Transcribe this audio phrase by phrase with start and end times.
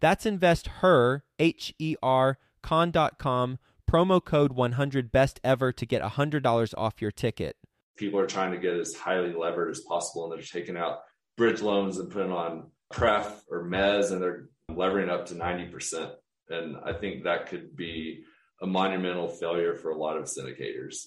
[0.00, 3.58] That's investher, H E R, con.com
[3.90, 7.56] promo code 100 best ever to get $100 off your ticket.
[7.96, 11.00] People are trying to get as highly levered as possible and they're taking out
[11.36, 16.12] bridge loans and putting on pref or mez and they're levering up to 90%.
[16.48, 18.22] And I think that could be
[18.62, 21.06] a monumental failure for a lot of syndicators.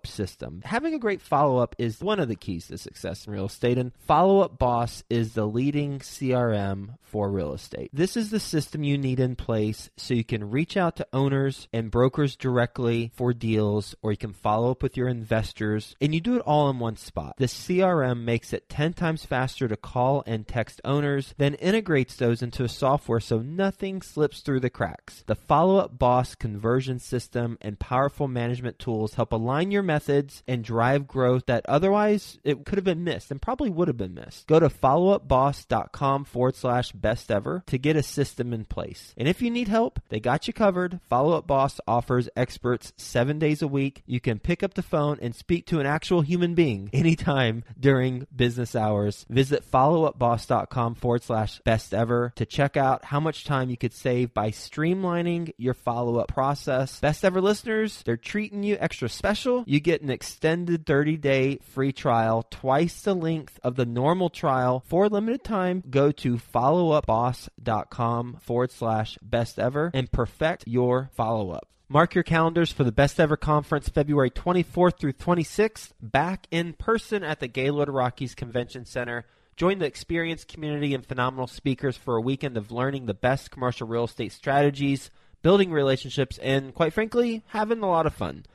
[0.07, 0.61] system.
[0.65, 3.91] Having a great follow-up is one of the keys to success in real estate, and
[3.99, 7.89] Follow Up Boss is the leading CRM for real estate.
[7.93, 11.67] This is the system you need in place so you can reach out to owners
[11.73, 16.21] and brokers directly for deals or you can follow up with your investors, and you
[16.21, 17.35] do it all in one spot.
[17.37, 22.41] The CRM makes it 10 times faster to call and text owners, then integrates those
[22.41, 25.23] into a software so nothing slips through the cracks.
[25.27, 30.63] The Follow Up Boss conversion system and powerful management tools help align your methods and
[30.63, 34.47] drive growth that otherwise it could have been missed and probably would have been missed.
[34.47, 39.13] Go to followupboss.com forward slash best ever to get a system in place.
[39.17, 40.99] And if you need help, they got you covered.
[41.09, 45.17] Follow Up Boss offers experts seven days a week you can pick up the phone
[45.21, 49.25] and speak to an actual human being anytime during business hours.
[49.29, 54.33] Visit followupboss.com forward slash best ever to check out how much time you could save
[54.33, 56.99] by streamlining your follow up process.
[56.99, 59.63] Best ever listeners, they're treating you extra special.
[59.67, 64.83] You get an extended 30 day free trial, twice the length of the normal trial
[64.87, 65.83] for limited time.
[65.89, 71.67] Go to followupboss.com forward slash best ever and perfect your follow up.
[71.91, 77.21] Mark your calendars for the Best Ever Conference, February 24th through 26th, back in person
[77.21, 79.25] at the Gaylord Rockies Convention Center.
[79.57, 83.87] Join the experienced community and phenomenal speakers for a weekend of learning the best commercial
[83.87, 88.45] real estate strategies, building relationships, and quite frankly, having a lot of fun.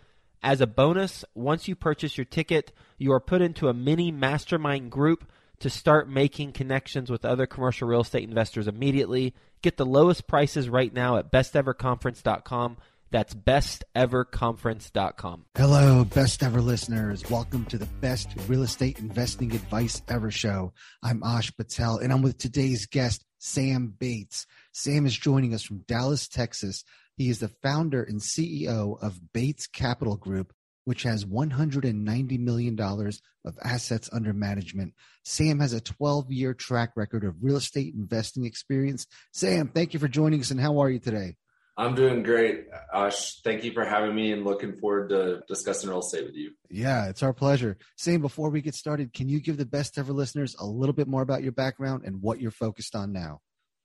[0.46, 4.92] As a bonus, once you purchase your ticket, you are put into a mini mastermind
[4.92, 9.34] group to start making connections with other commercial real estate investors immediately.
[9.60, 12.76] Get the lowest prices right now at besteverconference.com
[13.10, 15.44] that's besteverconference.com.
[15.56, 17.22] Hello, best ever listeners.
[17.30, 20.72] Welcome to the best real estate investing advice ever show.
[21.02, 24.46] I'm Ash Patel and I'm with today's guest, Sam Bates.
[24.72, 26.84] Sam is joining us from Dallas, Texas.
[27.16, 30.52] He is the founder and CEO of Bates Capital Group,
[30.84, 34.92] which has $190 million of assets under management.
[35.24, 39.06] Sam has a 12 year track record of real estate investing experience.
[39.32, 41.36] Sam, thank you for joining us and how are you today?
[41.78, 43.40] I'm doing great, Ash.
[43.42, 46.52] Thank you for having me and looking forward to discussing real estate with you.
[46.70, 47.76] Yeah, it's our pleasure.
[47.96, 51.06] Sam, before we get started, can you give the best ever listeners a little bit
[51.06, 53.40] more about your background and what you're focused on now?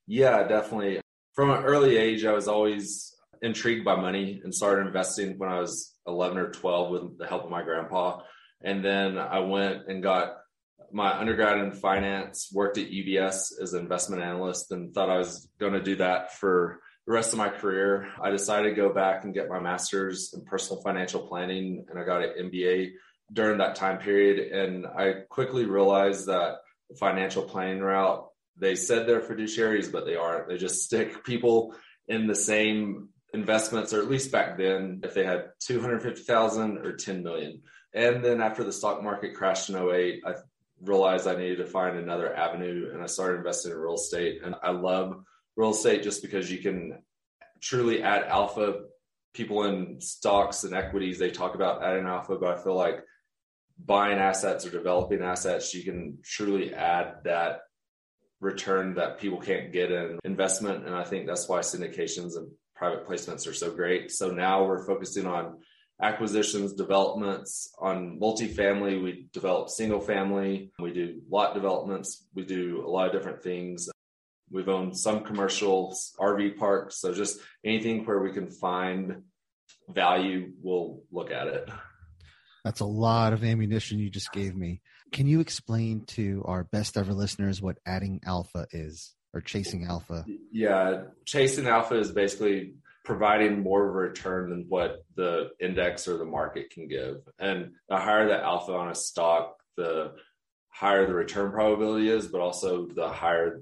[0.08, 1.02] Yeah, definitely.
[1.34, 5.60] From an early age, I was always intrigued by money and started investing when I
[5.60, 8.22] was 11 or 12 with the help of my grandpa.
[8.64, 10.38] And then I went and got
[10.92, 15.50] my undergrad in finance, worked at UBS as an investment analyst, and thought I was
[15.60, 19.24] going to do that for the rest of my career, I decided to go back
[19.24, 22.92] and get my master's in personal financial planning, and I got an MBA
[23.34, 24.52] during that time period.
[24.52, 26.58] And I quickly realized that
[26.90, 28.28] the financial planning route,
[28.58, 30.48] they said they're fiduciaries, but they aren't.
[30.48, 31.76] They just stick people
[32.08, 37.24] in the same investments, or at least back then, if they had 250,000 or 10
[37.24, 37.62] million.
[37.94, 40.36] And then after the stock market crashed in 08, I
[40.82, 44.42] realized I needed to find another avenue and I started investing in real estate.
[44.44, 45.24] And I love
[45.56, 47.00] real estate just because you can
[47.62, 48.82] truly add alpha.
[49.34, 53.02] People in stocks and equities, they talk about adding alpha, but I feel like
[53.84, 57.62] buying assets or developing assets, you can truly add that
[58.42, 60.86] return that people can't get in investment.
[60.86, 62.50] And I think that's why syndications and
[62.82, 64.12] private placements are so great.
[64.12, 65.60] So now we're focusing on
[66.02, 69.04] acquisitions, developments on multifamily.
[69.04, 70.72] We develop single family.
[70.80, 72.26] We do lot developments.
[72.34, 73.88] We do a lot of different things.
[74.50, 77.00] We've owned some commercial RV parks.
[77.00, 79.26] So just anything where we can find
[79.88, 81.70] value, we'll look at it.
[82.66, 84.82] That's a lot of ammunition you just gave me.
[85.12, 90.26] Can you explain to our best ever listeners what adding alpha is or chasing alpha?
[90.52, 92.74] Yeah, chasing alpha is basically
[93.04, 97.18] providing more of a return than what the index or the market can give.
[97.40, 100.14] And the higher the alpha on a stock, the
[100.70, 103.62] higher the return probability is, but also the higher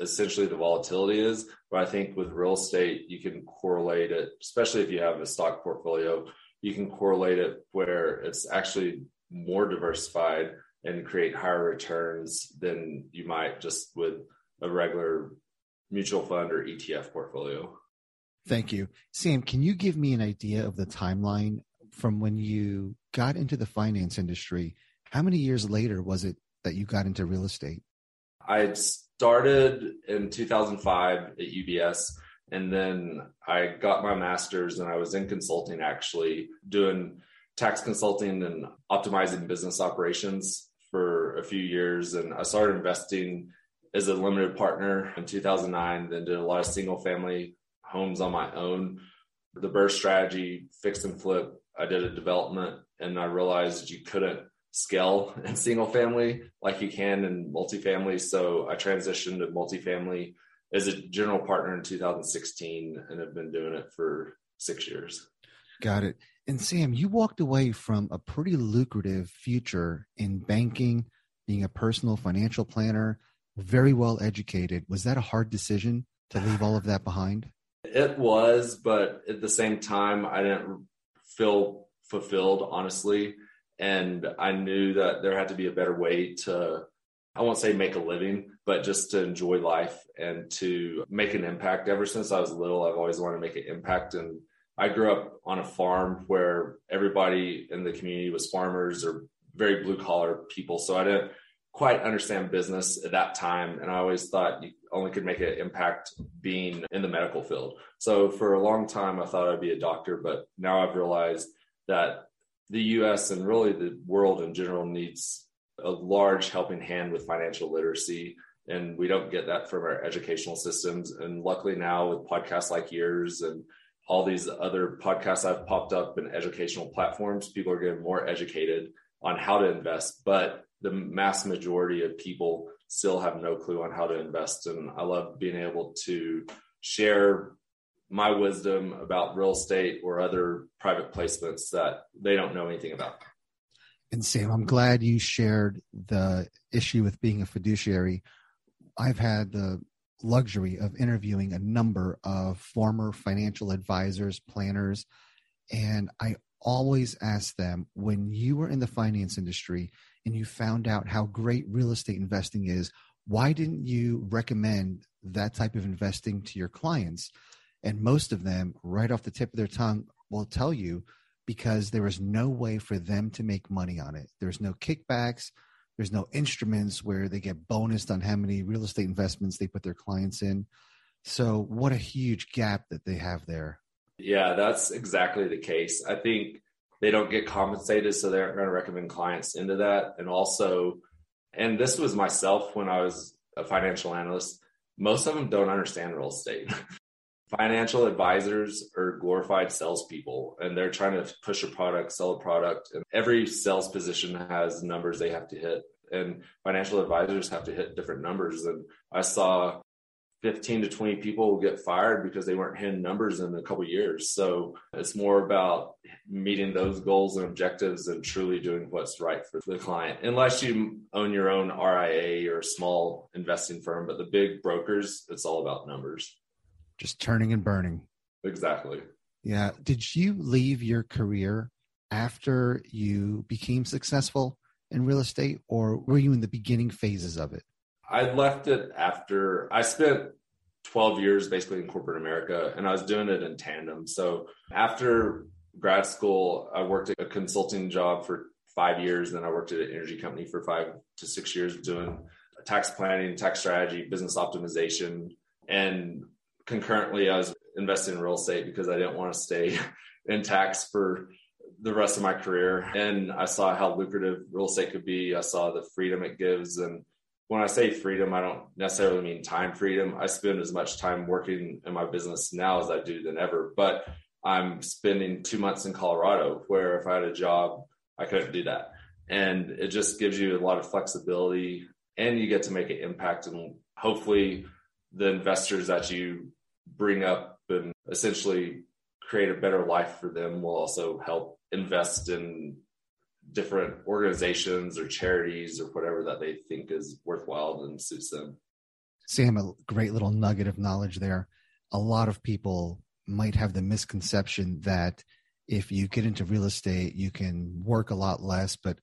[0.00, 1.46] essentially the volatility is.
[1.70, 5.26] But I think with real estate, you can correlate it, especially if you have a
[5.26, 6.26] stock portfolio,
[6.60, 10.52] you can correlate it where it's actually more diversified
[10.84, 14.14] and create higher returns than you might just with
[14.62, 15.30] a regular
[15.90, 17.78] mutual fund or ETF portfolio.
[18.46, 18.88] Thank you.
[19.12, 21.60] Sam, can you give me an idea of the timeline
[21.92, 24.74] from when you got into the finance industry?
[25.10, 27.82] How many years later was it that you got into real estate?
[28.46, 32.12] I started in 2005 at UBS
[32.50, 37.20] and then I got my master's and I was in consulting actually doing
[37.56, 42.14] tax consulting and optimizing business operations for a few years.
[42.14, 43.50] And I started investing
[43.94, 48.32] as a limited partner in 2009, then did a lot of single family homes on
[48.32, 49.00] my own.
[49.54, 54.40] The burst strategy, fix and flip, I did a development and I realized you couldn't
[54.72, 58.20] scale in single family like you can in multifamily.
[58.20, 60.34] So I transitioned to multifamily
[60.72, 65.26] as a general partner in 2016 and have been doing it for six years.
[65.80, 66.16] Got it.
[66.46, 71.06] And Sam, you walked away from a pretty lucrative future in banking,
[71.46, 73.18] being a personal financial planner,
[73.58, 74.84] very well educated.
[74.88, 77.50] Was that a hard decision to leave all of that behind?
[77.84, 80.86] It was, but at the same time, I didn't
[81.36, 83.34] feel fulfilled, honestly.
[83.78, 86.84] And I knew that there had to be a better way to,
[87.34, 91.44] I won't say make a living, but just to enjoy life and to make an
[91.44, 91.88] impact.
[91.88, 94.14] Ever since I was little, I've always wanted to make an impact.
[94.14, 94.40] And
[94.76, 99.84] I grew up on a farm where everybody in the community was farmers or very
[99.84, 100.78] blue collar people.
[100.78, 101.32] So I didn't
[101.78, 103.78] quite understand business at that time.
[103.78, 107.78] And I always thought you only could make an impact being in the medical field.
[107.98, 111.46] So for a long time, I thought I'd be a doctor, but now I've realized
[111.86, 112.24] that
[112.68, 115.46] the US and really the world in general needs
[115.80, 118.34] a large helping hand with financial literacy.
[118.66, 121.12] And we don't get that from our educational systems.
[121.12, 123.62] And luckily now with podcasts like yours and
[124.08, 128.88] all these other podcasts I've popped up in educational platforms, people are getting more educated
[129.22, 130.22] on how to invest.
[130.24, 134.66] But the mass majority of people still have no clue on how to invest.
[134.66, 136.46] And I love being able to
[136.80, 137.52] share
[138.10, 143.16] my wisdom about real estate or other private placements that they don't know anything about.
[144.10, 148.22] And Sam, I'm glad you shared the issue with being a fiduciary.
[148.96, 149.80] I've had the
[150.22, 155.04] luxury of interviewing a number of former financial advisors, planners,
[155.70, 159.90] and I always ask them when you were in the finance industry
[160.28, 162.92] and you found out how great real estate investing is,
[163.26, 167.32] why didn't you recommend that type of investing to your clients?
[167.82, 171.02] And most of them, right off the tip of their tongue, will tell you
[171.46, 174.30] because there is no way for them to make money on it.
[174.38, 175.50] There's no kickbacks.
[175.96, 179.82] There's no instruments where they get bonused on how many real estate investments they put
[179.82, 180.66] their clients in.
[181.24, 183.78] So, what a huge gap that they have there.
[184.18, 186.04] Yeah, that's exactly the case.
[186.04, 186.60] I think
[187.00, 190.14] they don't get compensated, so they aren't going to recommend clients into that.
[190.18, 190.98] And also,
[191.52, 194.60] and this was myself when I was a financial analyst,
[194.98, 196.72] most of them don't understand real estate.
[197.56, 202.90] financial advisors are glorified salespeople and they're trying to push a product, sell a product.
[202.92, 205.82] And every sales position has numbers they have to hit.
[206.10, 208.64] And financial advisors have to hit different numbers.
[208.64, 209.80] And I saw
[210.42, 213.84] 15 to 20 people will get fired because they weren't hitting numbers in a couple
[213.84, 214.30] years.
[214.30, 215.94] So it's more about
[216.28, 220.20] meeting those goals and objectives and truly doing what's right for the client.
[220.22, 225.44] Unless you own your own RIA or small investing firm, but the big brokers, it's
[225.44, 226.36] all about numbers
[226.98, 228.02] just turning and burning.
[228.44, 229.00] Exactly.
[229.42, 229.70] Yeah.
[229.82, 231.70] Did you leave your career
[232.10, 234.58] after you became successful
[234.90, 237.62] in real estate, or were you in the beginning phases of it?
[238.10, 240.30] I left it after I spent
[240.84, 244.06] 12 years basically in corporate America and I was doing it in tandem.
[244.06, 245.46] So after
[245.78, 249.32] grad school, I worked at a consulting job for five years.
[249.32, 252.18] Then I worked at an energy company for five to six years doing
[252.64, 255.30] tax planning, tax strategy, business optimization.
[255.68, 256.24] And
[256.66, 259.78] concurrently, I was investing in real estate because I didn't want to stay
[260.26, 261.30] in tax for
[261.80, 262.80] the rest of my career.
[262.94, 265.34] And I saw how lucrative real estate could be.
[265.34, 266.78] I saw the freedom it gives.
[266.78, 267.04] And
[267.48, 270.16] when I say freedom, I don't necessarily mean time freedom.
[270.18, 273.72] I spend as much time working in my business now as I do than ever.
[273.74, 274.04] But
[274.44, 277.84] I'm spending two months in Colorado, where if I had a job,
[278.18, 278.92] I couldn't do that.
[279.28, 282.98] And it just gives you a lot of flexibility and you get to make an
[282.98, 283.46] impact.
[283.46, 284.66] And hopefully,
[285.12, 286.52] the investors that you
[286.86, 288.82] bring up and essentially
[289.22, 292.76] create a better life for them will also help invest in
[293.52, 298.56] different organizations or charities or whatever that they think is worthwhile and suits them.
[299.26, 301.48] Sam, a great little nugget of knowledge there.
[301.92, 305.22] A lot of people might have the misconception that
[305.66, 308.98] if you get into real estate, you can work a lot less, but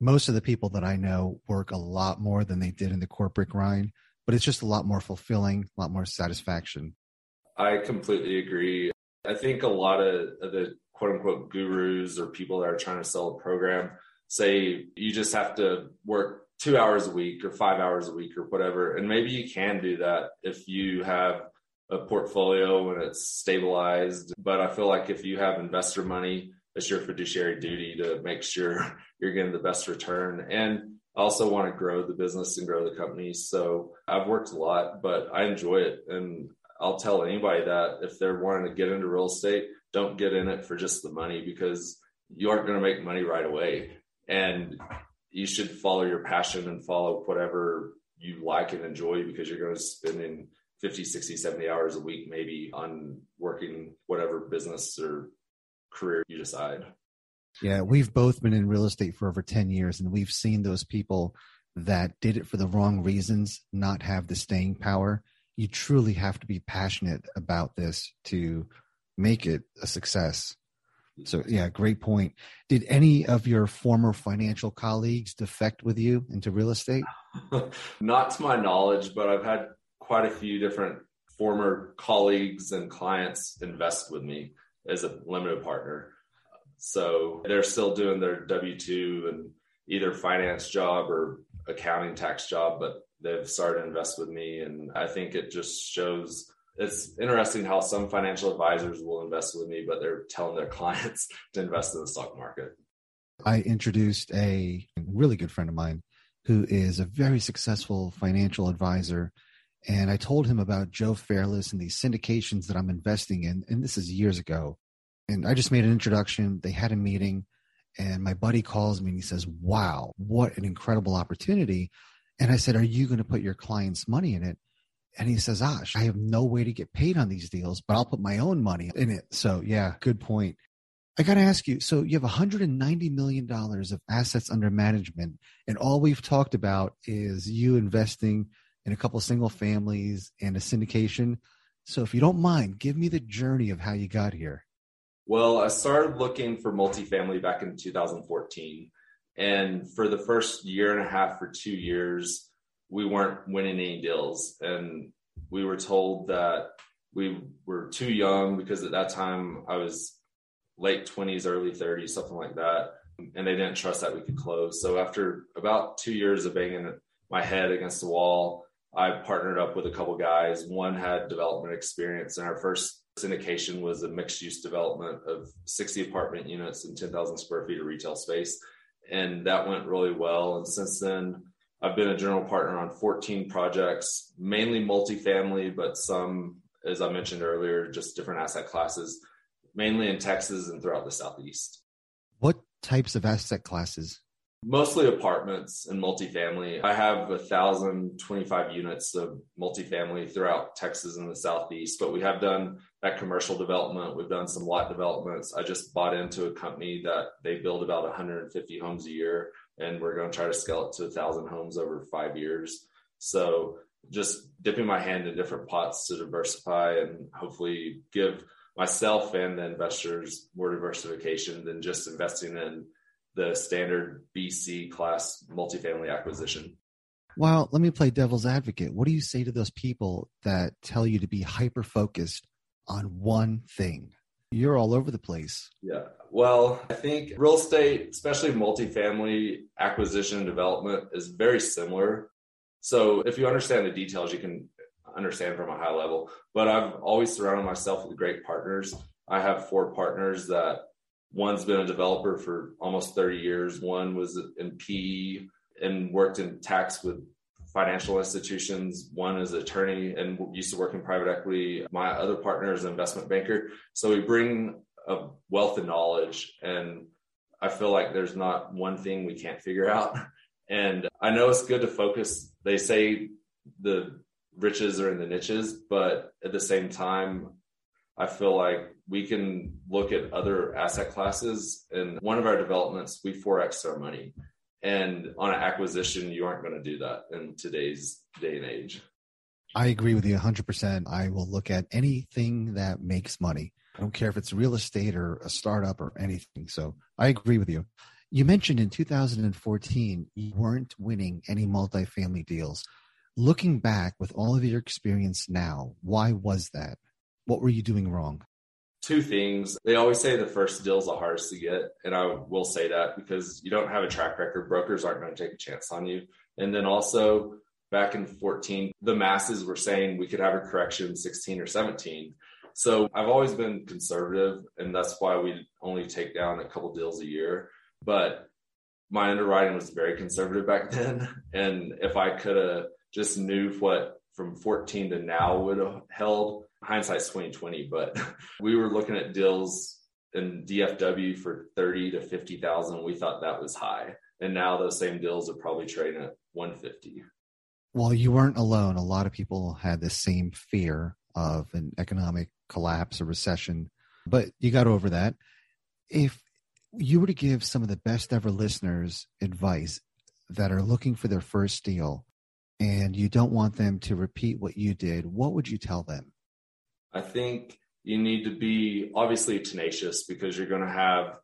[0.00, 3.00] most of the people that I know work a lot more than they did in
[3.00, 3.92] the corporate grind,
[4.26, 6.94] but it's just a lot more fulfilling, a lot more satisfaction.
[7.56, 8.90] I completely agree.
[9.26, 12.98] I think a lot of, of the quote unquote gurus or people that are trying
[13.02, 13.90] to sell a program
[14.28, 18.36] say you just have to work two hours a week or five hours a week
[18.36, 18.96] or whatever.
[18.96, 21.42] And maybe you can do that if you have
[21.90, 24.34] a portfolio and it's stabilized.
[24.38, 28.42] But I feel like if you have investor money, it's your fiduciary duty to make
[28.42, 30.46] sure you're getting the best return.
[30.50, 33.32] And I also want to grow the business and grow the company.
[33.32, 36.00] So I've worked a lot, but I enjoy it.
[36.08, 36.50] And
[36.80, 40.48] I'll tell anybody that if they're wanting to get into real estate, don't get in
[40.48, 41.98] it for just the money because
[42.34, 43.96] you aren't going to make money right away.
[44.28, 44.80] And
[45.30, 49.74] you should follow your passion and follow whatever you like and enjoy because you're going
[49.74, 50.48] to spend in
[50.80, 55.30] 50, 60, 70 hours a week maybe on working whatever business or
[55.90, 56.84] career you decide.
[57.62, 60.84] Yeah, we've both been in real estate for over 10 years and we've seen those
[60.84, 61.34] people
[61.74, 65.22] that did it for the wrong reasons not have the staying power.
[65.56, 68.66] You truly have to be passionate about this to
[69.18, 70.56] make it a success.
[71.24, 72.34] So, yeah, great point.
[72.68, 77.04] Did any of your former financial colleagues defect with you into real estate?
[78.00, 79.66] Not to my knowledge, but I've had
[79.98, 81.00] quite a few different
[81.36, 84.52] former colleagues and clients invest with me
[84.88, 86.12] as a limited partner.
[86.78, 89.50] So they're still doing their W 2 and
[89.88, 94.60] either finance job or accounting tax job, but they've started to invest with me.
[94.60, 99.68] And I think it just shows it's interesting how some financial advisors will invest with
[99.68, 102.72] me, but they're telling their clients to invest in the stock market.
[103.44, 106.02] I introduced a really good friend of mine
[106.46, 109.32] who is a very successful financial advisor.
[109.86, 113.64] And I told him about Joe Fairless and these syndications that I'm investing in.
[113.68, 114.78] And this is years ago.
[115.28, 116.60] And I just made an introduction.
[116.62, 117.44] They had a meeting.
[117.98, 121.90] And my buddy calls me and he says, Wow, what an incredible opportunity.
[122.40, 124.58] And I said, Are you going to put your client's money in it?
[125.16, 127.94] And he says, Ash, I have no way to get paid on these deals, but
[127.94, 129.24] I'll put my own money in it.
[129.30, 130.56] So, yeah, good point.
[131.18, 135.76] I got to ask you so you have $190 million of assets under management, and
[135.76, 138.46] all we've talked about is you investing
[138.86, 141.38] in a couple single families and a syndication.
[141.84, 144.64] So, if you don't mind, give me the journey of how you got here.
[145.26, 148.90] Well, I started looking for multifamily back in 2014.
[149.36, 152.47] And for the first year and a half or two years,
[152.90, 154.56] we weren't winning any deals.
[154.60, 155.12] And
[155.50, 156.68] we were told that
[157.14, 160.16] we were too young because at that time I was
[160.76, 162.90] late 20s, early 30s, something like that.
[163.34, 164.80] And they didn't trust that we could close.
[164.80, 166.92] So after about two years of banging
[167.30, 168.64] my head against the wall,
[168.96, 170.64] I partnered up with a couple guys.
[170.66, 176.08] One had development experience, and our first syndication was a mixed use development of 60
[176.08, 178.58] apartment units and 10,000 square feet of retail space.
[179.10, 180.56] And that went really well.
[180.56, 181.42] And since then,
[181.80, 187.42] I've been a general partner on 14 projects, mainly multifamily, but some, as I mentioned
[187.42, 189.20] earlier, just different asset classes,
[189.74, 191.82] mainly in Texas and throughout the Southeast.
[192.40, 194.20] What types of asset classes?
[194.64, 196.82] Mostly apartments and multifamily.
[196.82, 202.22] I have a thousand twenty-five units of multifamily throughout Texas and the Southeast, but we
[202.22, 204.16] have done that commercial development.
[204.16, 205.54] We've done some lot developments.
[205.54, 210.00] I just bought into a company that they build about 150 homes a year and
[210.00, 212.86] we're going to try to scale it to a thousand homes over five years.
[213.18, 213.78] So
[214.10, 218.44] just dipping my hand in different pots to diversify and hopefully give
[218.76, 222.86] myself and the investors more diversification than just investing in
[223.34, 226.76] the standard BC class multifamily acquisition.
[227.36, 228.92] Well, let me play devil's advocate.
[228.92, 232.46] What do you say to those people that tell you to be hyper focused
[232.88, 234.10] on one thing?
[234.50, 235.70] You're all over the place.
[235.82, 236.04] Yeah.
[236.30, 242.30] Well, I think real estate, especially multifamily acquisition and development, is very similar.
[242.80, 244.68] So if you understand the details, you can
[245.16, 246.30] understand from a high level.
[246.54, 248.94] But I've always surrounded myself with great partners.
[249.28, 250.80] I have four partners that
[251.32, 255.46] one's been a developer for almost 30 years, one was in PE
[255.82, 257.22] and worked in tax with
[257.78, 259.08] financial institutions.
[259.14, 261.86] One is an attorney and used to work in private equity.
[261.92, 263.68] My other partner is an investment banker.
[263.92, 267.06] So we bring a wealth of knowledge and
[267.62, 270.18] I feel like there's not one thing we can't figure out.
[270.70, 272.52] And I know it's good to focus.
[272.62, 273.30] They say
[273.80, 274.20] the
[274.58, 277.54] riches are in the niches, but at the same time,
[278.18, 281.86] I feel like we can look at other asset classes.
[281.90, 284.34] And one of our developments, we forex our money.
[284.82, 289.02] And on an acquisition, you aren't going to do that in today's day and age.
[289.74, 291.06] I agree with you 100%.
[291.08, 293.72] I will look at anything that makes money.
[293.96, 296.68] I don't care if it's real estate or a startup or anything.
[296.68, 297.84] So I agree with you.
[298.30, 302.84] You mentioned in 2014, you weren't winning any multifamily deals.
[303.36, 306.98] Looking back with all of your experience now, why was that?
[307.46, 308.42] What were you doing wrong?
[309.08, 309.78] Two things.
[309.86, 311.80] They always say the first deal is the hardest to get.
[312.04, 314.68] And I will say that because you don't have a track record.
[314.68, 316.26] Brokers aren't going to take a chance on you.
[316.58, 317.54] And then also,
[317.90, 322.34] back in 14, the masses were saying we could have a correction 16 or 17.
[322.74, 327.22] So I've always been conservative, and that's why we only take down a couple deals
[327.22, 327.70] a year.
[328.04, 328.46] But
[329.10, 331.26] my underwriting was very conservative back then.
[331.54, 332.84] And if I could have
[333.14, 337.88] just knew what from 14 to now would have held, hindsight's 2020.
[337.90, 338.18] But
[338.60, 339.98] we were looking at deals
[340.34, 343.02] in DFW for 30 to 50,000.
[343.02, 344.14] We thought that was high.
[344.40, 347.24] And now those same deals are probably trading at 150.
[347.94, 348.96] Well, you weren't alone.
[348.96, 353.90] A lot of people had the same fear of an economic collapse or recession,
[354.26, 355.34] but you got over that.
[356.10, 356.40] If
[356.92, 360.00] you were to give some of the best ever listeners advice
[360.50, 362.24] that are looking for their first deal
[362.80, 366.32] and you don't want them to repeat what you did, what would you tell them?
[367.12, 371.38] I think you need to be obviously tenacious because you're going to have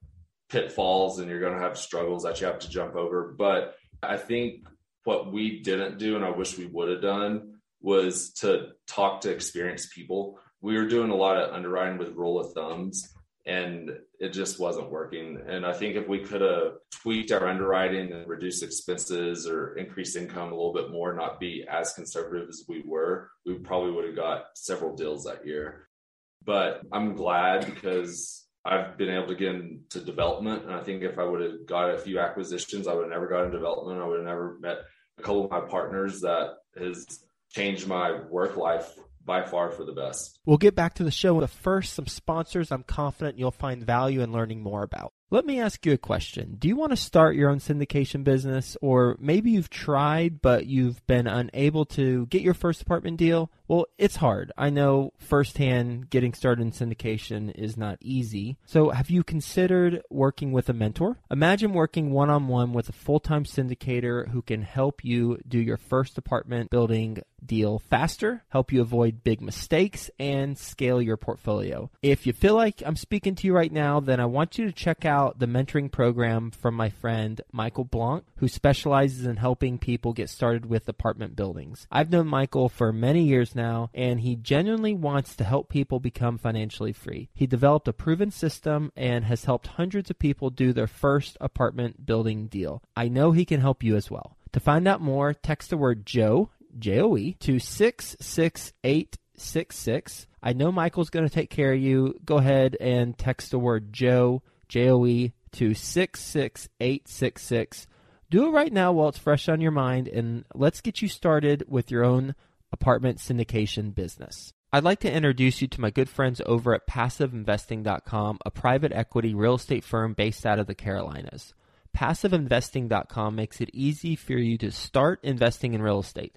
[0.49, 3.35] pitfalls and you're going to have struggles that you have to jump over.
[3.37, 4.67] But I think
[5.05, 9.31] what we didn't do, and I wish we would have done, was to talk to
[9.31, 10.39] experienced people.
[10.61, 13.14] We were doing a lot of underwriting with rule of thumbs
[13.47, 15.39] and it just wasn't working.
[15.47, 20.17] And I think if we could have tweaked our underwriting and reduced expenses or increased
[20.17, 24.07] income a little bit more, not be as conservative as we were, we probably would
[24.07, 25.89] have got several deals that year.
[26.45, 30.65] But I'm glad because I've been able to get into development.
[30.65, 33.29] And I think if I would have got a few acquisitions, I would have never
[33.29, 34.01] got into development.
[34.01, 34.79] I would have never met
[35.19, 37.07] a couple of my partners that has
[37.51, 38.91] changed my work life
[39.25, 40.39] by far for the best.
[40.45, 44.21] We'll get back to the show, but first, some sponsors I'm confident you'll find value
[44.21, 45.13] in learning more about.
[45.31, 46.57] Let me ask you a question.
[46.59, 51.05] Do you want to start your own syndication business, or maybe you've tried but you've
[51.07, 53.51] been unable to get your first apartment deal?
[53.67, 54.53] Well, it's hard.
[54.59, 58.59] I know firsthand getting started in syndication is not easy.
[58.67, 61.19] So, have you considered working with a mentor?
[61.31, 65.59] Imagine working one on one with a full time syndicator who can help you do
[65.59, 71.91] your first apartment building deal faster, help you avoid big mistakes, and scale your portfolio.
[72.03, 74.73] If you feel like I'm speaking to you right now, then I want you to
[74.73, 80.13] check out the mentoring program from my friend Michael Blank, who specializes in helping people
[80.13, 81.87] get started with apartment buildings.
[81.91, 86.39] I've known Michael for many years now, and he genuinely wants to help people become
[86.39, 87.29] financially free.
[87.35, 92.07] He developed a proven system and has helped hundreds of people do their first apartment
[92.07, 92.83] building deal.
[92.97, 94.37] I know he can help you as well.
[94.53, 100.27] To find out more, text the word Joe, J O E, to 66866.
[100.43, 102.21] I know Michael's going to take care of you.
[102.25, 107.87] Go ahead and text the word Joe, J O E, to 66866.
[108.31, 111.65] Do it right now while it's fresh on your mind, and let's get you started
[111.69, 112.35] with your own
[112.75, 114.53] apartment syndication business.
[114.73, 119.33] I'd like to introduce you to my good friends over at PassiveInvesting.com, a private equity
[119.33, 121.55] real estate firm based out of the Carolinas.
[121.97, 126.37] PassiveInvesting.com makes it easy for you to start investing in real estate.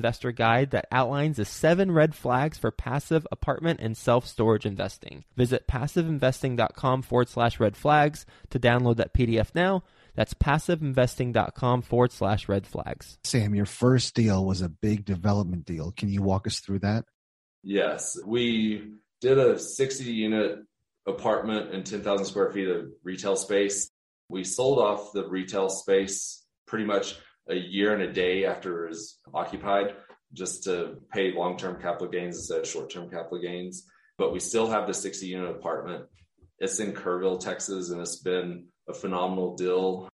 [0.01, 5.25] investor guide that outlines the seven red flags for passive apartment and self storage investing.
[5.37, 9.83] Visit passiveinvesting.com forward slash red flags to download that PDF now.
[10.15, 13.19] That's passiveinvesting.com forward slash red flags.
[13.23, 15.91] Sam, your first deal was a big development deal.
[15.95, 17.05] Can you walk us through that?
[17.61, 18.17] Yes.
[18.25, 20.59] We did a 60 unit
[21.05, 23.91] apartment and 10,000 square feet of retail space.
[24.29, 27.17] We sold off the retail space pretty much
[27.49, 29.95] a year and a day after it was occupied
[30.33, 33.85] just to pay long term capital gains instead of short term capital gains.
[34.17, 36.05] But we still have the 60 unit apartment.
[36.59, 40.09] It's in Kerrville, Texas, and it's been a phenomenal deal.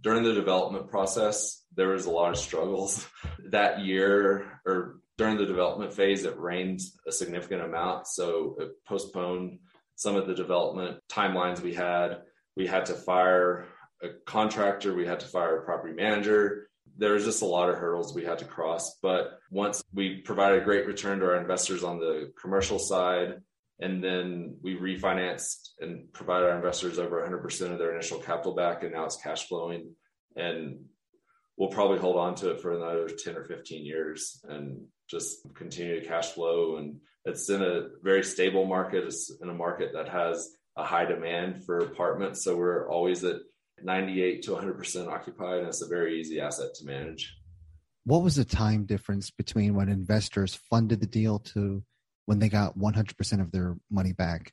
[0.00, 3.06] During the development process, there was a lot of struggles.
[3.50, 8.08] that year or during the development phase, it rained a significant amount.
[8.08, 9.60] So it postponed
[9.94, 12.22] some of the development timelines we had.
[12.56, 13.68] We had to fire
[14.02, 16.68] a contractor, we had to fire a property manager.
[16.96, 18.98] There was just a lot of hurdles we had to cross.
[19.02, 23.40] But once we provided a great return to our investors on the commercial side,
[23.80, 28.82] and then we refinanced and provided our investors over 100% of their initial capital back,
[28.82, 29.94] and now it's cash flowing.
[30.36, 30.84] And
[31.56, 36.00] we'll probably hold on to it for another 10 or 15 years and just continue
[36.00, 36.76] to cash flow.
[36.76, 39.04] And it's in a very stable market.
[39.04, 42.42] It's in a market that has a high demand for apartments.
[42.44, 43.36] So we're always at
[43.82, 47.34] 98 to 100% occupied, and it's a very easy asset to manage.
[48.04, 51.82] What was the time difference between when investors funded the deal to
[52.26, 54.52] when they got 100% of their money back?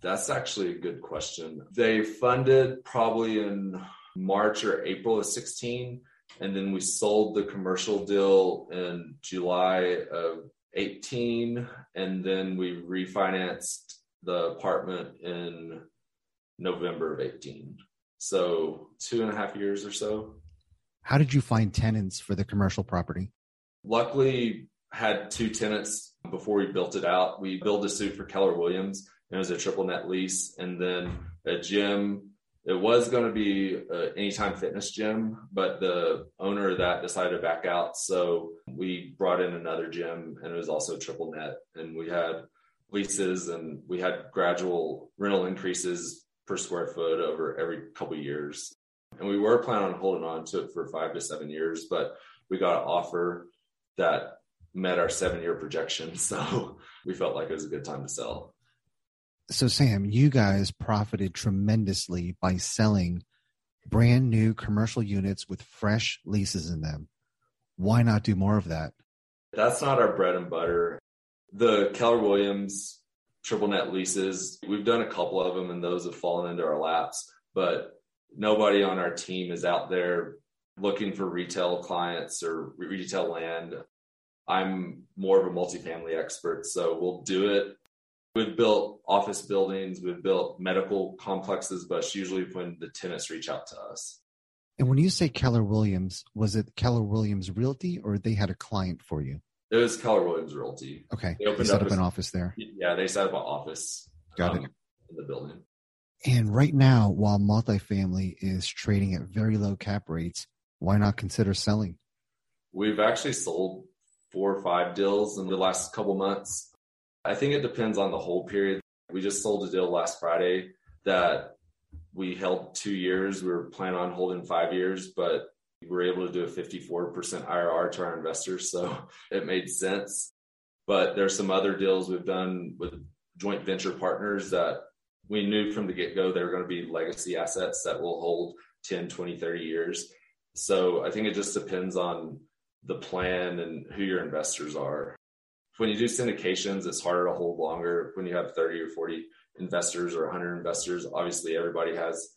[0.00, 1.62] That's actually a good question.
[1.74, 3.80] They funded probably in
[4.16, 6.00] March or April of 16,
[6.40, 13.94] and then we sold the commercial deal in July of 18, and then we refinanced
[14.22, 15.82] the apartment in
[16.58, 17.76] November of 18.
[18.22, 20.36] So two and a half years or so.
[21.02, 23.32] How did you find tenants for the commercial property?
[23.82, 27.40] Luckily, had two tenants before we built it out.
[27.40, 29.08] We built a suit for Keller Williams.
[29.28, 32.30] And it was a triple net lease, and then a gym.
[32.64, 37.30] It was going to be an anytime fitness gym, but the owner of that decided
[37.30, 37.96] to back out.
[37.96, 41.56] So we brought in another gym, and it was also triple net.
[41.74, 42.44] And we had
[42.92, 48.74] leases, and we had gradual rental increases per square foot over every couple years.
[49.18, 52.16] And we were planning on holding on to it for five to seven years, but
[52.48, 53.48] we got an offer
[53.98, 54.38] that
[54.74, 56.12] met our seven year projection.
[56.16, 58.54] So we felt like it was a good time to sell.
[59.50, 63.22] So, Sam, you guys profited tremendously by selling
[63.86, 67.08] brand new commercial units with fresh leases in them.
[67.76, 68.92] Why not do more of that?
[69.52, 70.98] That's not our bread and butter.
[71.52, 73.01] The Keller Williams
[73.44, 76.78] triple net leases, we've done a couple of them and those have fallen into our
[76.78, 78.00] laps, but
[78.36, 80.36] nobody on our team is out there
[80.78, 83.74] looking for retail clients or retail land.
[84.48, 87.76] I'm more of a multifamily expert, so we'll do it.
[88.34, 93.48] We've built office buildings, we've built medical complexes, but it's usually when the tenants reach
[93.48, 94.20] out to us.
[94.78, 98.54] And when you say Keller Williams, was it Keller Williams Realty or they had a
[98.54, 99.40] client for you?
[99.72, 101.06] It was Keller Williams Realty.
[101.14, 101.34] Okay.
[101.38, 102.54] They opened they set up, up an office there.
[102.58, 104.06] Yeah, they set up an office.
[104.36, 104.70] Got um, it.
[105.08, 105.62] In the building.
[106.26, 110.46] And right now, while multifamily is trading at very low cap rates,
[110.78, 111.96] why not consider selling?
[112.72, 113.86] We've actually sold
[114.30, 116.70] four or five deals in the last couple months.
[117.24, 118.82] I think it depends on the hold period.
[119.10, 120.72] We just sold a deal last Friday
[121.04, 121.56] that
[122.12, 123.42] we held two years.
[123.42, 125.51] We were planning on holding five years, but
[125.82, 127.12] we were able to do a 54%
[127.46, 128.70] IRR to our investors.
[128.70, 128.96] So
[129.30, 130.32] it made sense.
[130.86, 132.94] But there's some other deals we've done with
[133.36, 134.80] joint venture partners that
[135.28, 138.20] we knew from the get go they were going to be legacy assets that will
[138.20, 140.12] hold 10, 20, 30 years.
[140.54, 142.40] So I think it just depends on
[142.84, 145.16] the plan and who your investors are.
[145.78, 148.12] When you do syndications, it's harder to hold longer.
[148.14, 149.24] When you have 30 or 40
[149.58, 152.28] investors or 100 investors, obviously everybody has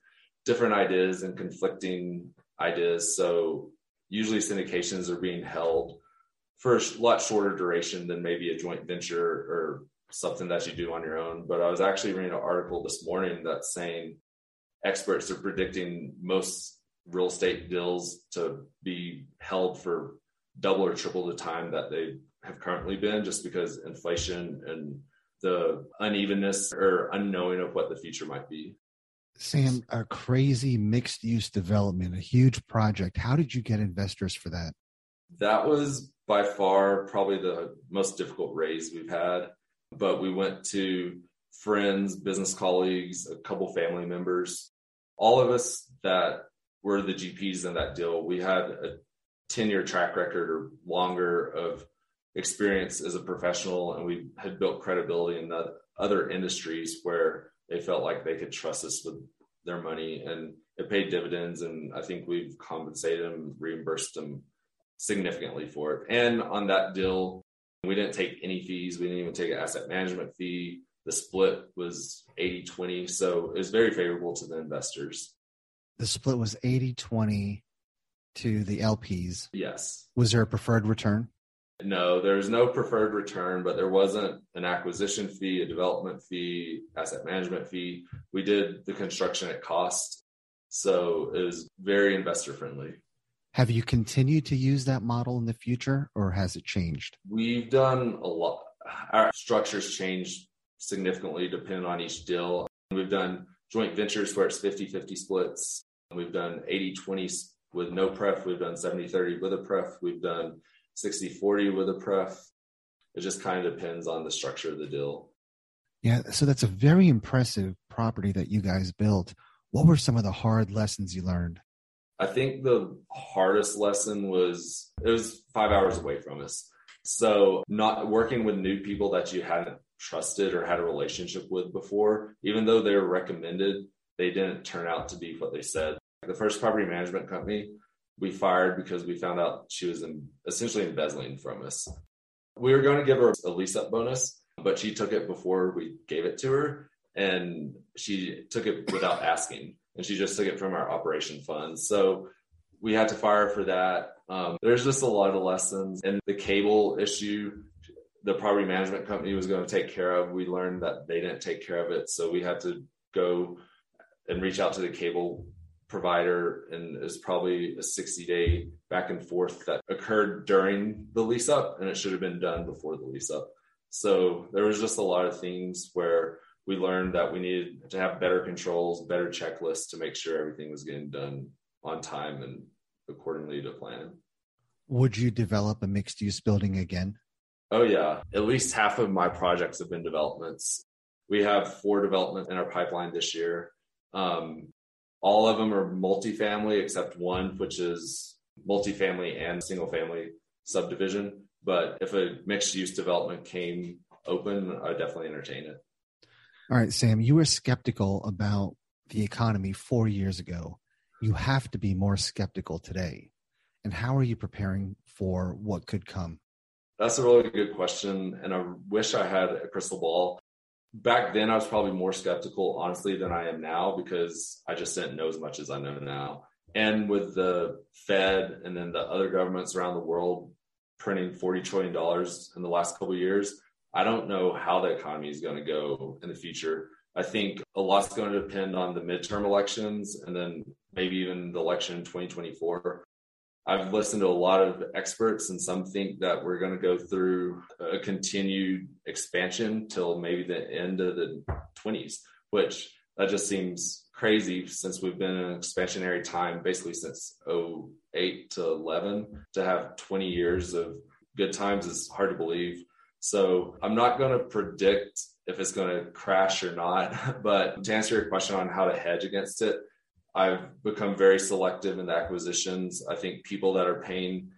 [0.46, 3.16] different ideas and conflicting ideas.
[3.16, 3.72] So
[4.10, 6.00] usually syndications are being held
[6.58, 10.94] for a lot shorter duration than maybe a joint venture or something that you do
[10.94, 11.46] on your own.
[11.48, 14.18] But I was actually reading an article this morning that's saying
[14.84, 20.16] experts are predicting most real estate deals to be held for
[20.60, 25.00] double or triple the time that they have currently been just because inflation and
[25.42, 28.76] the unevenness or unknowing of what the future might be.
[29.38, 33.18] Sam, a crazy mixed use development, a huge project.
[33.18, 34.74] How did you get investors for that?
[35.40, 39.50] That was by far probably the most difficult raise we've had.
[39.92, 41.20] But we went to
[41.60, 44.72] friends, business colleagues, a couple family members,
[45.18, 46.44] all of us that
[46.84, 48.24] were the GPs in that deal.
[48.24, 48.98] We had a
[49.50, 51.86] 10 year track record or longer of
[52.36, 57.80] experience as a professional, and we had built credibility in the other industries where they
[57.80, 59.16] felt like they could trust us with
[59.66, 61.62] their money and it paid dividends.
[61.62, 64.44] And I think we've compensated them, reimbursed them
[64.98, 66.08] significantly for it.
[66.10, 67.44] And on that deal,
[67.84, 69.00] we didn't take any fees.
[69.00, 70.82] We didn't even take an asset management fee.
[71.06, 73.08] The split was 80 20.
[73.08, 75.34] So it was very favorable to the investors.
[75.98, 77.64] The split was 80 20
[78.36, 79.50] to the LPs.
[79.54, 80.08] Yes.
[80.16, 81.30] Was there a preferred return?
[81.84, 87.26] No, there's no preferred return, but there wasn't an acquisition fee, a development fee, asset
[87.26, 88.06] management fee.
[88.32, 90.24] We did the construction at cost.
[90.70, 92.94] So it was very investor friendly.
[93.54, 97.18] Have you continued to use that model in the future or has it changed?
[97.30, 98.64] We've done a lot.
[99.12, 102.68] Our structures change significantly depending on each deal.
[102.92, 105.86] We've done joint ventures where it's 50 50 splits.
[106.14, 107.30] We've done 80 20
[107.74, 108.46] with no pref.
[108.46, 109.98] We've done 70 30 with a pref.
[110.02, 110.62] We've done
[110.96, 112.38] 60 40 with a pref.
[113.14, 115.30] It just kind of depends on the structure of the deal.
[116.02, 119.34] Yeah, so that's a very impressive property that you guys built.
[119.72, 121.60] What were some of the hard lessons you learned?
[122.20, 126.70] I think the hardest lesson was it was five hours away from us.
[127.04, 131.72] So, not working with new people that you hadn't trusted or had a relationship with
[131.72, 133.86] before, even though they were recommended,
[134.18, 135.98] they didn't turn out to be what they said.
[136.26, 137.70] The first property management company,
[138.20, 141.88] we fired because we found out she was in, essentially embezzling from us.
[142.58, 145.72] We were going to give her a lease up bonus, but she took it before
[145.72, 150.48] we gave it to her and she took it without asking and she just took
[150.48, 151.88] it from our operation funds.
[151.88, 152.30] So
[152.82, 154.14] we had to fire for that.
[154.30, 157.64] Um, there's just a lot of lessons and the cable issue
[158.26, 160.32] the property management company was going to take care of.
[160.32, 162.10] We learned that they didn't take care of it.
[162.10, 163.60] So we had to go
[164.28, 165.46] and reach out to the cable
[165.88, 171.50] provider and is probably a 60 day back and forth that occurred during the lease
[171.50, 173.50] up and it should have been done before the lease up
[173.92, 178.00] so there was just a lot of things where we learned that we needed to
[178.00, 181.48] have better controls better checklists to make sure everything was getting done
[181.84, 182.64] on time and
[183.10, 184.12] accordingly to plan.
[184.88, 187.18] Would you develop a mixed use building again?
[187.72, 188.22] Oh yeah.
[188.34, 190.86] At least half of my projects have been developments.
[191.30, 193.72] We have four development in our pipeline this year.
[194.14, 194.68] Um,
[195.22, 198.36] all of them are multifamily except one, which is
[198.68, 200.30] multifamily and single family
[200.64, 201.44] subdivision.
[201.64, 205.78] But if a mixed use development came open, I would definitely entertain it.
[206.70, 208.76] All right, Sam, you were skeptical about
[209.10, 210.80] the economy four years ago.
[211.22, 213.30] You have to be more skeptical today.
[213.84, 216.40] And how are you preparing for what could come?
[216.98, 218.40] That's a really good question.
[218.44, 220.40] And I wish I had a crystal ball
[221.02, 224.96] back then I was probably more skeptical, honestly, than I am now because I just
[224.96, 226.44] didn't know as much as I know now.
[226.74, 230.52] And with the Fed and then the other governments around the world
[230.98, 231.96] printing $40 trillion
[232.56, 233.54] in the last couple years,
[233.94, 236.90] I don't know how the economy is going to go in the future.
[237.16, 241.54] I think a lot's going to depend on the midterm elections and then maybe even
[241.54, 243.06] the election in 2024.
[243.68, 246.98] I've listened to a lot of experts, and some think that we're going to go
[246.98, 251.44] through a continued expansion till maybe the end of the
[251.84, 252.18] 20s,
[252.52, 258.50] which that just seems crazy since we've been in an expansionary time basically since 08
[258.52, 259.46] to 11.
[259.54, 260.98] To have 20 years of
[261.36, 262.84] good times is hard to believe.
[263.20, 267.42] So I'm not going to predict if it's going to crash or not.
[267.44, 269.78] But to answer your question on how to hedge against it,
[270.36, 273.04] I've become very selective in the acquisitions.
[273.10, 274.52] I think people that are paying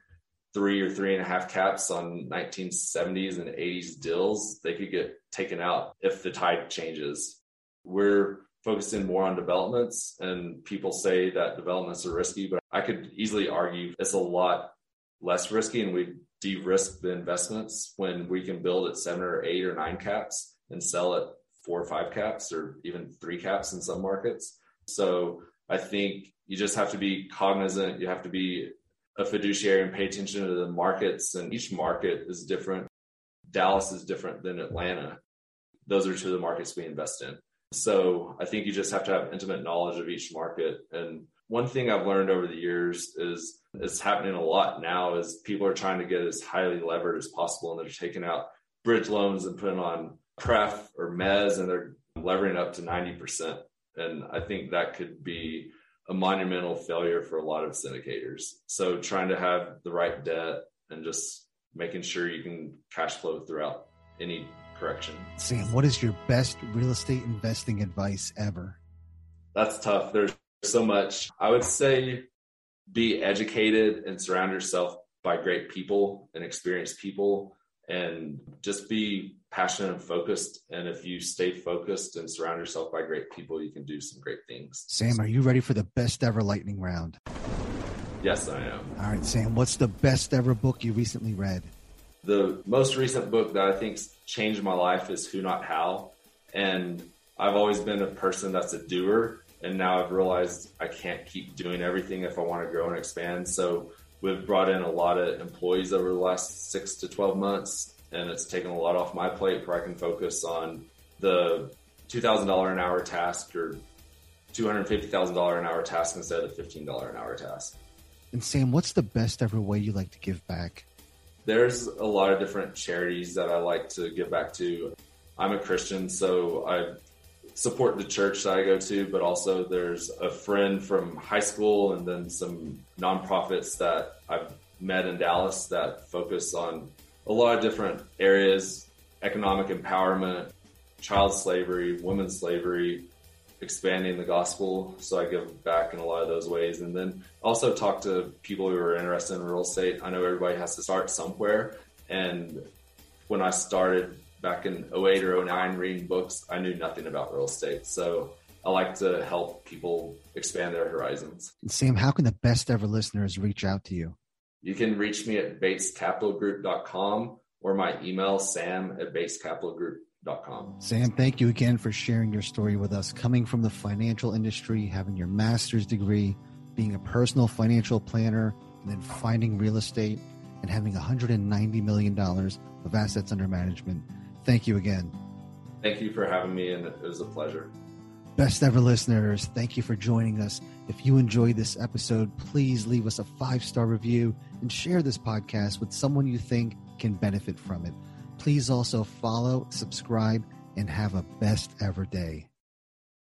[0.54, 5.16] three or three and a half caps on 1970s and 80s deals, they could get
[5.32, 7.40] taken out if the tide changes.
[7.84, 13.12] We're focusing more on developments, and people say that developments are risky, but I could
[13.16, 14.72] easily argue it's a lot
[15.22, 19.64] less risky and we de-risk the investments when we can build at seven or eight
[19.64, 21.24] or nine caps and sell at
[21.66, 24.60] four or five caps or even three caps in some markets.
[24.88, 28.00] So I think you just have to be cognizant.
[28.00, 28.72] You have to be
[29.18, 31.36] a fiduciary and pay attention to the markets.
[31.36, 32.88] And each market is different.
[33.50, 35.20] Dallas is different than Atlanta.
[35.88, 37.38] Those are two of the markets we invest in.
[37.74, 40.80] So I think you just have to have intimate knowledge of each market.
[40.92, 45.42] And one thing I've learned over the years is it's happening a lot now is
[45.46, 48.48] people are trying to get as highly levered as possible and they're taking out
[48.84, 53.60] bridge loans and putting on pref or mez and they're levering up to 90%.
[53.98, 55.72] And I think that could be
[56.10, 58.44] a monumental failure for a lot of syndicators.
[58.68, 63.42] So trying to have the right debt and just making sure you can cash flow
[63.42, 63.88] throughout
[64.22, 64.48] any
[64.80, 65.16] correction.
[65.38, 68.78] Sam, what is your best real estate investing advice ever?
[69.54, 70.14] That's tough.
[70.14, 70.34] There's
[70.64, 71.30] so much.
[71.40, 72.24] I would say
[72.92, 77.57] be educated and surround yourself by great people and experienced people
[77.88, 80.62] and just be passionate and focused.
[80.70, 84.22] And if you stay focused and surround yourself by great people, you can do some
[84.22, 84.86] great things.
[84.88, 87.18] Sam, are you ready for the best ever lightning round?
[88.24, 88.80] Yes, I am.
[89.00, 91.64] All right, Sam, what's the best ever book you recently read?
[92.24, 96.12] The most recent book that I think changed my life is Who Not How.
[96.54, 97.02] And
[97.38, 99.42] I've always been a person that's a doer.
[99.64, 102.98] And now I've realized I can't keep doing everything if I want to grow and
[102.98, 103.48] expand.
[103.48, 107.94] So we've brought in a lot of employees over the last six to 12 months.
[108.12, 110.86] And it's taken a lot off my plate where I can focus on
[111.20, 111.72] the
[112.10, 113.78] $2,000 an hour task or
[114.54, 117.76] $250,000 an hour task instead of $15 an hour task.
[118.32, 120.86] And Sam, what's the best ever way you like to give back?
[121.46, 124.94] There's a lot of different charities that I like to give back to.
[125.38, 126.94] I'm a Christian, so I
[127.58, 131.94] support the church that I go to, but also there's a friend from high school
[131.94, 136.88] and then some nonprofits that I've met in Dallas that focus on
[137.26, 138.88] a lot of different areas
[139.24, 140.52] economic empowerment,
[141.02, 143.06] child slavery, women's slavery,
[143.62, 144.94] expanding the gospel.
[145.00, 146.82] So I give back in a lot of those ways.
[146.82, 150.02] And then also talk to people who are interested in real estate.
[150.04, 151.78] I know everybody has to start somewhere.
[152.08, 152.64] And
[153.28, 157.46] when I started back in 08 or 09 reading books, I knew nothing about real
[157.46, 157.86] estate.
[157.86, 158.32] So
[158.66, 161.54] I like to help people expand their horizons.
[161.68, 164.16] Sam, how can the best ever listeners reach out to you?
[164.62, 170.08] You can reach me at batescapitalgroup.com or my email, sam at batescapitalgroup.com
[170.80, 173.14] Sam, thank you again for sharing your story with us.
[173.14, 176.36] Coming from the financial industry, having your master's degree,
[176.76, 180.20] being a personal financial planner, and then finding real estate
[180.62, 184.04] and having $190 million of assets under management.
[184.48, 185.12] Thank you again.
[185.84, 187.70] Thank you for having me, and it was a pleasure.
[188.38, 190.62] Best ever listeners, thank you for joining us.
[190.88, 195.18] If you enjoyed this episode, please leave us a five star review and share this
[195.18, 197.94] podcast with someone you think can benefit from it.
[198.38, 200.46] Please also follow, subscribe,
[200.78, 202.48] and have a best ever day.